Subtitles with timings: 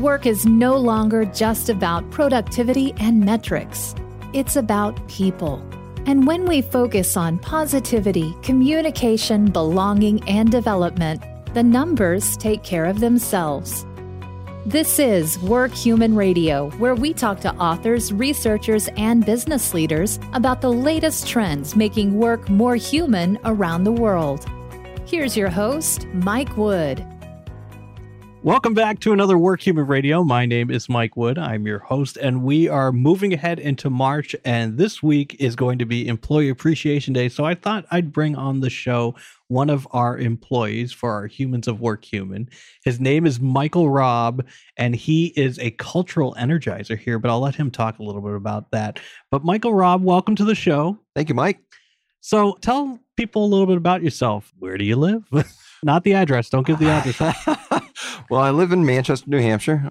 [0.00, 3.94] Work is no longer just about productivity and metrics,
[4.32, 5.62] it's about people.
[6.06, 13.00] And when we focus on positivity, communication, belonging, and development, the numbers take care of
[13.00, 13.84] themselves.
[14.64, 20.62] This is Work Human Radio, where we talk to authors, researchers, and business leaders about
[20.62, 24.46] the latest trends making work more human around the world.
[25.04, 27.04] Here's your host, Mike Wood.
[28.42, 30.24] Welcome back to another Work Human Radio.
[30.24, 31.36] My name is Mike Wood.
[31.36, 34.34] I'm your host, and we are moving ahead into March.
[34.46, 37.28] And this week is going to be Employee Appreciation Day.
[37.28, 39.14] So I thought I'd bring on the show
[39.48, 42.48] one of our employees for our Humans of Work Human.
[42.82, 44.46] His name is Michael Robb,
[44.78, 48.34] and he is a cultural energizer here, but I'll let him talk a little bit
[48.34, 49.00] about that.
[49.30, 50.98] But Michael Robb, welcome to the show.
[51.14, 51.60] Thank you, Mike.
[52.22, 54.50] So tell people a little bit about yourself.
[54.58, 55.24] Where do you live?
[55.82, 56.48] Not the address.
[56.48, 57.80] Don't give the address.
[58.28, 59.88] well, I live in Manchester, New Hampshire.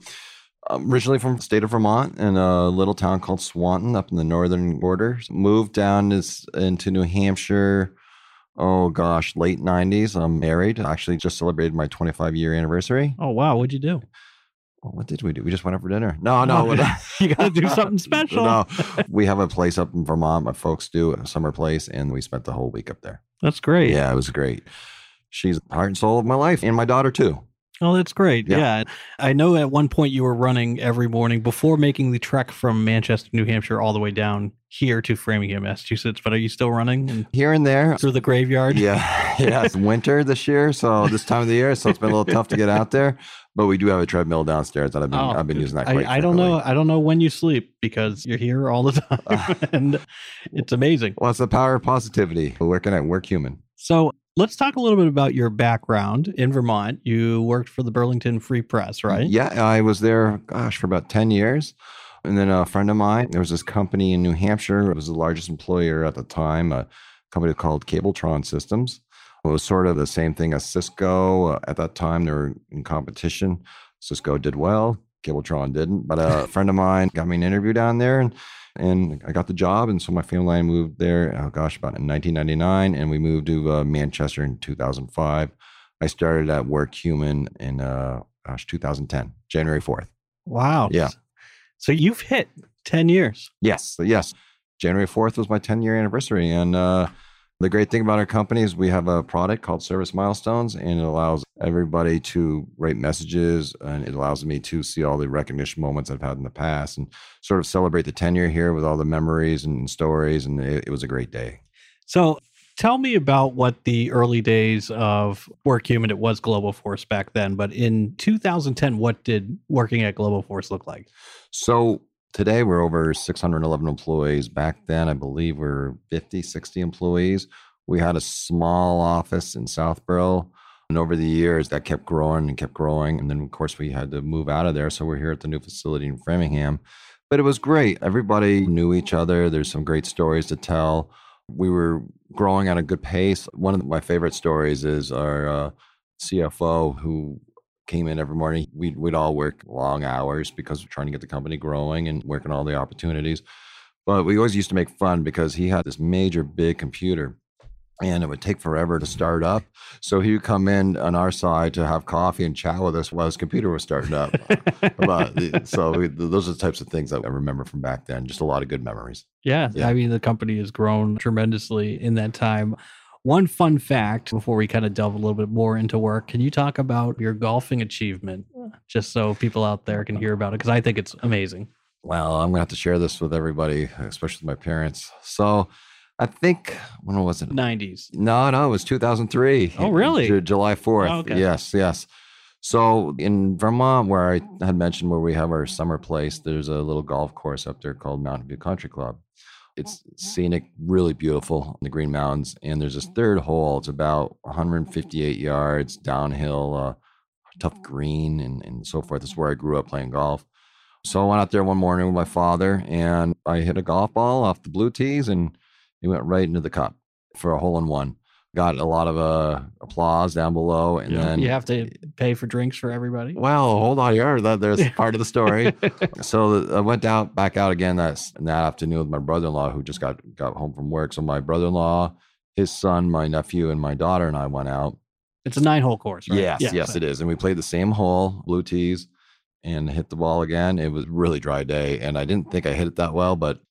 [0.69, 4.17] I'm originally from the state of Vermont in a little town called Swanton up in
[4.17, 5.19] the northern border.
[5.30, 7.95] Moved down this, into New Hampshire,
[8.57, 10.19] oh gosh, late 90s.
[10.19, 10.80] I'm married.
[10.80, 13.16] I actually just celebrated my 25 year anniversary.
[13.17, 13.57] Oh, wow.
[13.57, 14.02] What'd you do?
[14.83, 15.44] Well, what did we do?
[15.44, 16.17] We just went out for dinner.
[16.22, 16.72] No, no.
[17.19, 18.44] you got to do something special.
[18.45, 18.66] no,
[19.09, 20.45] we have a place up in Vermont.
[20.45, 23.22] My folks do a summer place, and we spent the whole week up there.
[23.41, 23.91] That's great.
[23.91, 24.63] Yeah, it was great.
[25.30, 27.44] She's the heart and soul of my life, and my daughter too.
[27.81, 28.47] Oh, that's great.
[28.47, 28.58] Yeah.
[28.58, 28.83] yeah.
[29.19, 32.83] I know at one point you were running every morning before making the trek from
[32.83, 36.22] Manchester, New Hampshire, all the way down here to Framingham, Massachusetts.
[36.23, 37.25] But are you still running?
[37.31, 37.97] Here and there.
[37.97, 38.77] Through the graveyard?
[38.77, 39.25] Yeah.
[39.39, 39.63] Yeah.
[39.63, 40.73] It's winter this year.
[40.73, 41.73] So this time of the year.
[41.73, 43.17] So it's been a little tough to get out there.
[43.55, 45.85] But we do have a treadmill downstairs that I've been, oh, I've been using that
[45.85, 46.61] quite I, I don't know.
[46.63, 48.91] I don't know when you sleep because you're here all the
[49.27, 49.69] time.
[49.72, 50.00] and
[50.52, 51.13] it's amazing.
[51.17, 52.57] Well, it's the power of positivity.
[52.59, 53.63] We're working at Work Human.
[53.77, 56.99] So Let's talk a little bit about your background in Vermont.
[57.03, 59.27] You worked for the Burlington Free Press, right?
[59.27, 61.73] Yeah, I was there, gosh, for about 10 years.
[62.23, 64.91] And then a friend of mine, there was this company in New Hampshire.
[64.91, 66.88] It was the largest employer at the time, a
[67.31, 69.01] company called Cabletron Systems.
[69.44, 71.47] It was sort of the same thing as Cisco.
[71.47, 73.63] Uh, at that time, they were in competition.
[74.00, 76.07] Cisco did well, Cabletron didn't.
[76.07, 78.34] But a friend of mine got me an interview down there, and
[78.79, 79.90] and I got the job.
[79.90, 82.95] And so my family and I moved there, oh gosh, about in 1999.
[82.95, 85.51] And we moved to uh, Manchester in 2005.
[86.01, 90.07] I started at Work Human in, uh, gosh, 2010, January 4th.
[90.45, 90.90] Wow.
[90.91, 91.09] Yeah.
[91.78, 92.50] So you've hit
[92.85, 93.51] 10 years.
[93.62, 93.97] Yes.
[94.00, 94.34] Yes.
[94.79, 96.50] January 4th was my 10 year anniversary.
[96.50, 97.07] And, uh,
[97.59, 101.00] the great thing about our company is we have a product called Service Milestones, and
[101.00, 105.81] it allows everybody to write messages, and it allows me to see all the recognition
[105.81, 107.08] moments I've had in the past, and
[107.42, 110.46] sort of celebrate the tenure here with all the memories and stories.
[110.46, 111.59] And it, it was a great day.
[112.06, 112.40] So,
[112.78, 116.09] tell me about what the early days of Work Human.
[116.09, 121.09] It was Globoforce back then, but in 2010, what did working at Globoforce look like?
[121.52, 124.47] So Today, we're over 611 employees.
[124.47, 127.47] Back then, I believe we are 50, 60 employees.
[127.88, 130.50] We had a small office in Southborough.
[130.90, 133.19] And over the years, that kept growing and kept growing.
[133.19, 134.91] And then, of course, we had to move out of there.
[134.91, 136.79] So we're here at the new facility in Framingham.
[137.31, 137.97] But it was great.
[138.01, 139.50] Everybody knew each other.
[139.50, 141.11] There's some great stories to tell.
[141.47, 143.46] We were growing at a good pace.
[143.53, 145.69] One of my favorite stories is our uh,
[146.22, 147.40] CFO, who
[147.89, 148.67] came in every morning.
[148.73, 152.23] We'd, we'd all work long hours because we're trying to get the company growing and
[152.23, 153.41] working all the opportunities.
[154.05, 157.35] But we always used to make fun because he had this major big computer
[158.01, 159.63] and it would take forever to start up.
[159.99, 163.11] So he would come in on our side to have coffee and chat with us
[163.11, 164.33] while his computer was starting up.
[164.99, 168.05] About, uh, so we, those are the types of things that I remember from back
[168.05, 168.25] then.
[168.25, 169.25] Just a lot of good memories.
[169.44, 169.89] Yeah, yeah.
[169.89, 172.78] I mean, the company has grown tremendously in that time.
[173.24, 176.40] One fun fact before we kind of delve a little bit more into work, can
[176.40, 178.46] you talk about your golfing achievement
[178.88, 180.59] just so people out there can hear about it?
[180.59, 181.68] Because I think it's amazing.
[182.02, 185.12] Well, I'm going to have to share this with everybody, especially my parents.
[185.22, 185.68] So
[186.18, 187.50] I think, when was it?
[187.50, 188.13] 90s.
[188.13, 189.74] No, no, it was 2003.
[189.78, 190.40] Oh, really?
[190.41, 191.09] July 4th.
[191.09, 191.38] Oh, okay.
[191.38, 192.08] Yes, yes.
[192.62, 196.76] So in Vermont, where I had mentioned where we have our summer place, there's a
[196.76, 199.17] little golf course up there called Mountain View Country Club.
[199.79, 202.55] It's scenic, really beautiful in the Green Mountains.
[202.61, 203.78] And there's this third hole.
[203.78, 206.93] It's about 158 yards downhill, uh,
[207.59, 209.22] tough green, and, and so forth.
[209.22, 210.46] This is where I grew up playing golf.
[211.05, 214.14] So I went out there one morning with my father and I hit a golf
[214.14, 215.58] ball off the blue tees and
[216.02, 216.96] it went right into the cup
[217.37, 218.17] for a hole in one
[218.55, 221.23] got a lot of uh, applause down below, and yeah.
[221.23, 223.34] then you have to pay for drinks for everybody.
[223.35, 224.41] Well, hold on here.
[224.41, 225.73] That there's part of the story.
[226.22, 230.01] so I went out back out again that that afternoon with my brother-in-law who just
[230.01, 231.13] got got home from work.
[231.13, 232.13] So my brother-in-law,
[232.55, 234.97] his son, my nephew, and my daughter and I went out.
[235.45, 236.40] It's a nine-hole course, right?
[236.40, 237.22] Yes, yes, yes, it is.
[237.22, 239.07] And we played the same hole, blue tees.
[239.63, 240.79] and hit the ball again.
[240.79, 243.61] It was really dry day, and I didn't think I hit it that well, but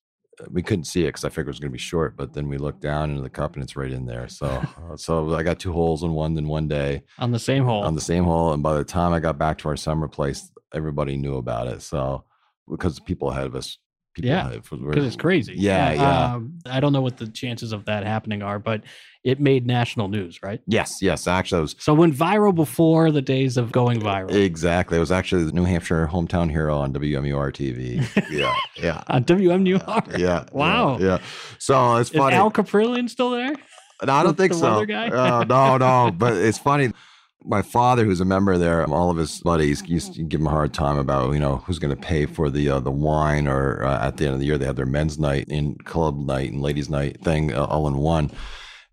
[0.49, 2.15] we couldn't see it because I figured it was going to be short.
[2.15, 4.27] But then we looked down into the cup and it's right in there.
[4.27, 7.63] So, uh, so I got two holes in one in one day on the same
[7.65, 7.83] hole.
[7.83, 10.51] on the same hole, and by the time I got back to our summer place,
[10.73, 11.81] everybody knew about it.
[11.81, 12.23] So
[12.69, 13.77] because people ahead of us,
[14.13, 15.53] people Yeah, because it's crazy.
[15.55, 16.33] Yeah, yeah.
[16.35, 18.83] Um, I don't know what the chances of that happening are, but
[19.23, 20.61] it made national news, right?
[20.65, 21.27] Yes, yes.
[21.27, 24.97] Actually, I was So went viral before the days of going viral exactly.
[24.97, 28.05] It was actually the New Hampshire hometown hero on WMUR TV.
[28.29, 29.03] Yeah, yeah.
[29.07, 30.17] on WMUR.
[30.17, 30.45] Yeah.
[30.51, 30.97] Wow.
[30.99, 31.05] Yeah.
[31.05, 31.17] yeah.
[31.57, 32.35] So it's Is funny.
[32.35, 33.53] Al Kaprielian still there?
[34.05, 34.85] No, I don't the think so.
[34.85, 35.09] guy?
[35.09, 36.11] Uh, no, no.
[36.11, 36.91] But it's funny.
[37.45, 40.51] My father, who's a member there, all of his buddies used to give him a
[40.51, 43.83] hard time about you know who's going to pay for the uh, the wine, or
[43.83, 46.51] uh, at the end of the year they have their men's night and club night
[46.51, 48.29] and ladies' night thing uh, all in one.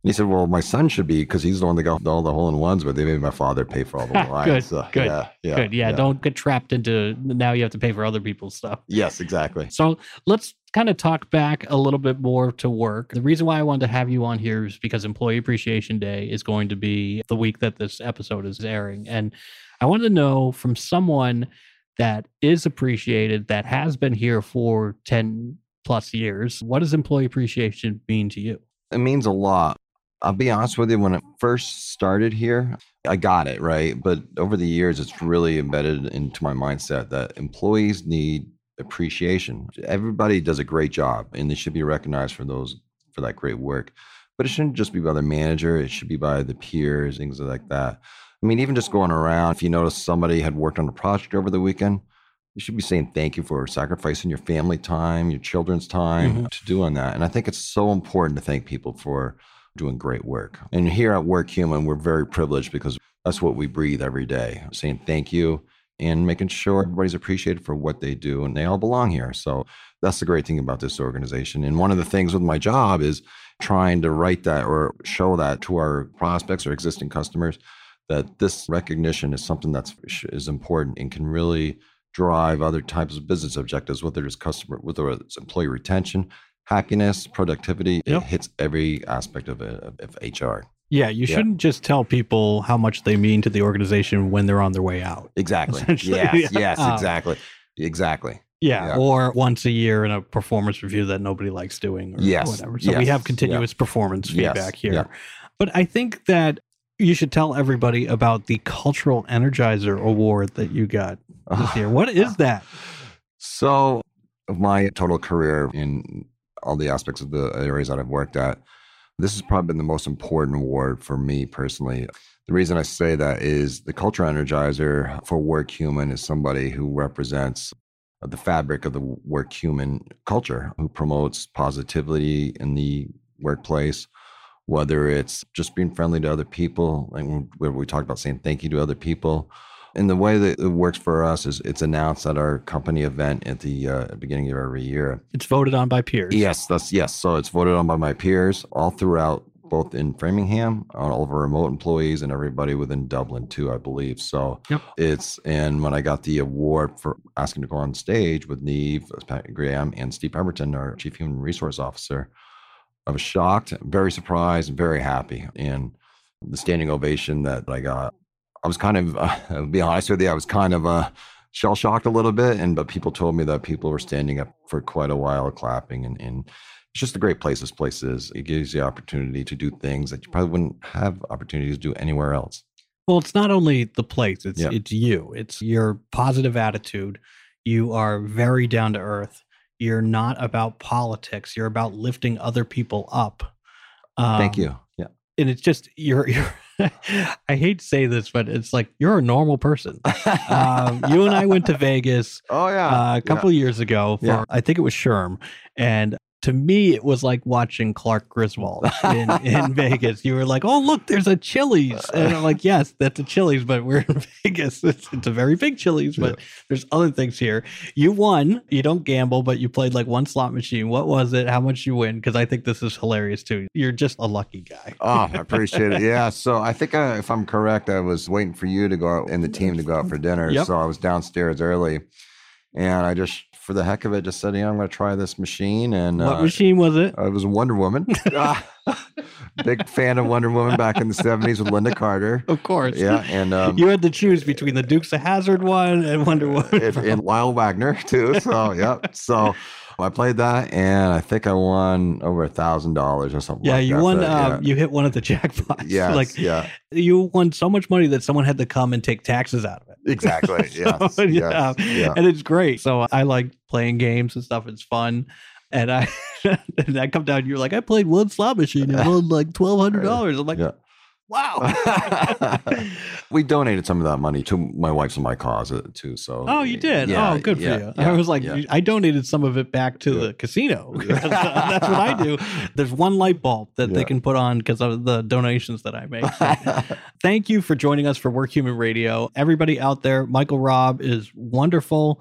[0.06, 2.32] He said, "Well, my son should be because he's the one that got all the
[2.32, 4.86] hole in ones, but they made my father pay for all the wine." Good, So,
[4.92, 5.74] good, yeah, yeah, Good.
[5.74, 8.80] Yeah, Don't get trapped into now you have to pay for other people's stuff.
[8.86, 9.68] Yes, exactly.
[9.70, 13.12] So let's kind of talk back a little bit more to work.
[13.12, 16.26] The reason why I wanted to have you on here is because Employee Appreciation Day
[16.30, 19.08] is going to be the week that this episode is airing.
[19.08, 19.32] And
[19.80, 21.48] I wanted to know from someone
[21.98, 28.00] that is appreciated, that has been here for 10 plus years, what does employee appreciation
[28.08, 28.60] mean to you?
[28.92, 29.78] It means a lot.
[30.22, 34.00] I'll be honest with you, when it first started here, I got it, right?
[34.02, 38.46] But over the years, it's really embedded into my mindset that employees need
[38.78, 39.68] appreciation.
[39.84, 42.76] Everybody does a great job and they should be recognized for those
[43.12, 43.92] for that great work.
[44.36, 47.40] But it shouldn't just be by the manager, it should be by the peers, things
[47.40, 48.00] like that.
[48.42, 51.34] I mean, even just going around, if you notice somebody had worked on a project
[51.34, 52.00] over the weekend,
[52.54, 56.46] you should be saying thank you for sacrificing your family time, your children's time mm-hmm.
[56.46, 57.14] to doing that.
[57.14, 59.36] And I think it's so important to thank people for
[59.76, 60.58] doing great work.
[60.72, 64.64] And here at Work Human, we're very privileged because that's what we breathe every day,
[64.72, 65.62] saying thank you
[65.98, 69.32] and making sure everybody's appreciated for what they do and they all belong here.
[69.32, 69.64] So
[70.02, 71.64] that's the great thing about this organization.
[71.64, 73.22] And one of the things with my job is
[73.60, 77.58] trying to write that or show that to our prospects or existing customers
[78.08, 79.94] that this recognition is something that's
[80.32, 81.78] is important and can really
[82.12, 86.28] drive other types of business objectives, whether it's customer, whether it's employee retention,
[86.66, 88.02] happiness, productivity.
[88.06, 88.22] Yep.
[88.22, 90.64] It hits every aspect of, it, of, of HR.
[90.90, 91.36] Yeah, you Yeah.
[91.36, 94.82] shouldn't just tell people how much they mean to the organization when they're on their
[94.82, 95.30] way out.
[95.36, 95.82] Exactly.
[95.88, 96.04] Yes.
[96.04, 96.32] yeah.
[96.52, 96.78] Yes.
[96.78, 97.36] Um, Exactly.
[97.78, 98.40] Exactly.
[98.60, 98.96] Yeah, Yeah.
[98.96, 102.78] or once a year in a performance review that nobody likes doing or Yes, whatever.
[102.78, 103.24] So we yes, have yeah.
[103.26, 104.92] continuous performance Yes, feedback here.
[104.92, 105.04] yeah.
[105.58, 106.60] But I think that
[106.98, 111.18] you should tell everybody about the Cultural Energizer Award that you got
[111.58, 111.88] this year.
[111.90, 112.64] What is that?
[113.38, 114.00] So,
[114.48, 116.24] my total career in
[116.66, 118.58] all the aspects of the areas that I've worked at,
[119.18, 122.06] this has probably been the most important award for me personally.
[122.48, 126.92] The reason I say that is the Culture Energizer for Work Human is somebody who
[126.92, 127.72] represents
[128.22, 133.08] the fabric of the work human culture, who promotes positivity in the
[133.40, 134.06] workplace,
[134.66, 137.12] whether it's just being friendly to other people,
[137.58, 139.50] where we talked about saying thank you to other people.
[139.96, 143.46] And the way that it works for us is it's announced at our company event
[143.46, 145.22] at the uh, beginning of every year.
[145.32, 146.34] It's voted on by peers.
[146.34, 147.14] Yes, that's yes.
[147.14, 151.30] So it's voted on by my peers all throughout, both in Framingham, on all of
[151.30, 154.20] our remote employees, and everybody within Dublin too, I believe.
[154.20, 154.82] So Yep.
[154.98, 159.10] it's and when I got the award for asking to go on stage with Neve,
[159.26, 162.28] Pat Graham, and Steve Pemberton, our chief human resource officer,
[163.06, 165.48] I was shocked, very surprised, and very happy.
[165.56, 165.92] And
[166.42, 168.14] the standing ovation that I got,
[168.66, 171.08] I was kind of, uh, I'll be honest with you, I was kind of uh,
[171.52, 172.58] shell shocked a little bit.
[172.58, 176.04] And but people told me that people were standing up for quite a while, clapping,
[176.04, 176.44] and, and
[176.92, 177.60] it's just a great place.
[177.60, 178.32] This place is.
[178.34, 181.80] It gives you the opportunity to do things that you probably wouldn't have opportunities to
[181.80, 182.64] do anywhere else.
[183.06, 184.70] Well, it's not only the place, it's Yeah.
[184.72, 185.32] it's you.
[185.36, 187.20] It's your positive attitude.
[187.64, 189.44] You are very down to earth.
[189.78, 191.56] You're not about politics.
[191.56, 193.44] You're about lifting other people up.
[194.18, 194.76] Thank Um, you.
[194.96, 195.06] Yeah.
[195.38, 196.52] And it's just you're you're
[197.48, 200.00] I hate to say this, but it's like you're a normal person.
[200.48, 202.88] Um, you and I went to Vegas oh yeah.
[202.88, 204.44] uh, a couple of years ago for Yeah.
[204.48, 205.38] I think it was SHRM,
[205.76, 210.24] and to me it was like watching Clark Griswold in, in Vegas.
[210.24, 213.64] You were like, "Oh, look, there's a Chili's," and I'm like, "Yes, that's a Chili's,
[213.64, 214.84] but we're in Vegas.
[214.84, 216.38] It's, it's a very big Chili's, but
[216.68, 217.64] there's other things here."
[217.94, 218.62] You won.
[218.68, 220.88] You don't gamble, but you played like one slot machine.
[220.88, 221.48] What was it?
[221.48, 222.16] How much you win?
[222.16, 223.66] Because I think this is hilarious too.
[223.74, 224.94] You're just a lucky guy.
[225.00, 226.02] Oh, I appreciate it.
[226.02, 226.28] Yeah.
[226.30, 229.30] So I think uh, if I'm correct, I was waiting for you to go out
[229.30, 230.50] and the team to go out for dinner.
[230.50, 230.66] Yep.
[230.66, 232.00] So I was downstairs early.
[232.76, 234.94] And I just, for the heck of it, just said, you know, I'm going to
[234.94, 235.94] try this machine.
[235.94, 237.14] And What uh, machine was it?
[237.16, 238.06] I was a Wonder Woman.
[239.64, 242.44] Big fan of Wonder Woman back in the 70s with Lynda Carter.
[242.48, 242.96] Of course.
[242.96, 243.24] Yeah.
[243.28, 246.82] And um, You had to choose between the Dukes of Hazzard one and Wonder Woman.
[246.82, 248.38] and, and Lyle Waggoner too.
[248.40, 249.16] So yep.
[249.16, 249.54] So
[249.98, 253.64] I played that and I think I won over a thousand dollars or something.
[253.64, 254.18] yeah, like you that won.
[254.18, 255.84] for- Uh, You hit one of the jackpots.
[255.86, 256.14] yeah.
[256.14, 256.68] Like yeah.
[256.90, 259.88] you won so much money that someone had to come and take taxes out of
[259.88, 259.95] it.
[260.06, 260.68] Exactly.
[260.74, 261.18] Yes.
[261.18, 261.24] Yeah.
[261.26, 262.14] yes, yeah.
[262.16, 262.80] and it's great.
[262.80, 264.66] So I like playing games and stuff.
[264.68, 265.26] It's fun.
[265.72, 266.08] And I
[266.44, 269.52] and I come down, and you're like, I played one slot machine and won like
[269.52, 270.38] twelve hundred dollars.
[270.38, 270.72] I'm like, Yeah.
[271.28, 272.58] Wow.
[273.30, 276.16] we donated some of that money to my wife's and my cause too.
[276.16, 277.08] So oh, you did.
[277.08, 277.92] Yeah, oh, good yeah, for you.
[277.96, 278.44] yeah, I was like.
[278.68, 280.92] I donated some of it back to the casino.
[280.96, 282.38] That's what I do.
[282.74, 286.06] There's one light bulb that they can put on because of the donations that I
[286.06, 286.24] make.
[286.34, 289.30] So thank you for joining us for Work Human Radio.
[289.34, 292.20] Everybody out there, Michael Robb is wonderful.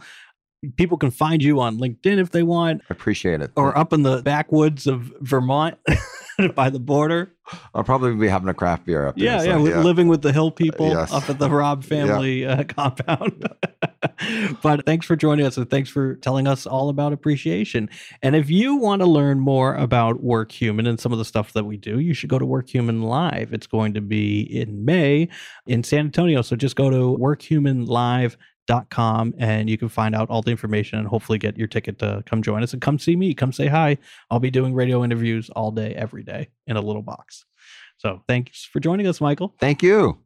[0.78, 3.52] People can find you on LinkedIn if they want, I Appreciate it.
[3.56, 5.78] or up in the backwoods of Vermont
[6.56, 7.34] by the border.
[7.76, 9.26] I'll probably be having a craft beer up there.
[9.26, 11.14] Yeah, so, yeah, with living with the Hill people Yes.
[11.14, 13.48] up at the Robb family uh, compound.
[14.64, 17.88] but thanks for joining us and thanks for telling us all about appreciation.
[18.24, 21.54] And if you want to learn more about Work Human and some of the stuff
[21.54, 23.54] that we do, you should go to Work Human Live.
[23.54, 25.30] It's going to be in May
[25.68, 26.42] in San Antonio.
[26.42, 28.38] So just go to workhumanlive.com
[28.70, 32.42] and you can find out all the information and hopefully get your ticket to come
[32.42, 33.34] join us and come see me.
[33.34, 33.98] Come say hi.
[34.30, 37.46] I'll be doing radio interviews all day, every day in a little box.
[37.98, 39.56] So thanks for joining us, Michael.
[39.60, 40.20] Thank you.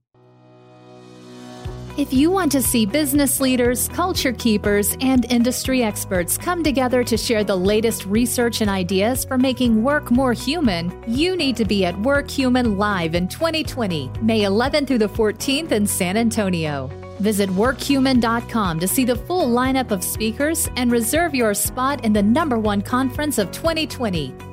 [1.97, 7.17] If you want to see business leaders, culture keepers, and industry experts come together to
[7.17, 11.83] share the latest research and ideas for making work more human, you need to be
[11.85, 16.89] at Work Human Live in 2020, May 11th through the 14th in San Antonio.
[17.19, 22.23] Visit workhuman.com to see the full lineup of speakers and reserve your spot in the
[22.23, 24.48] number one conference of 2020.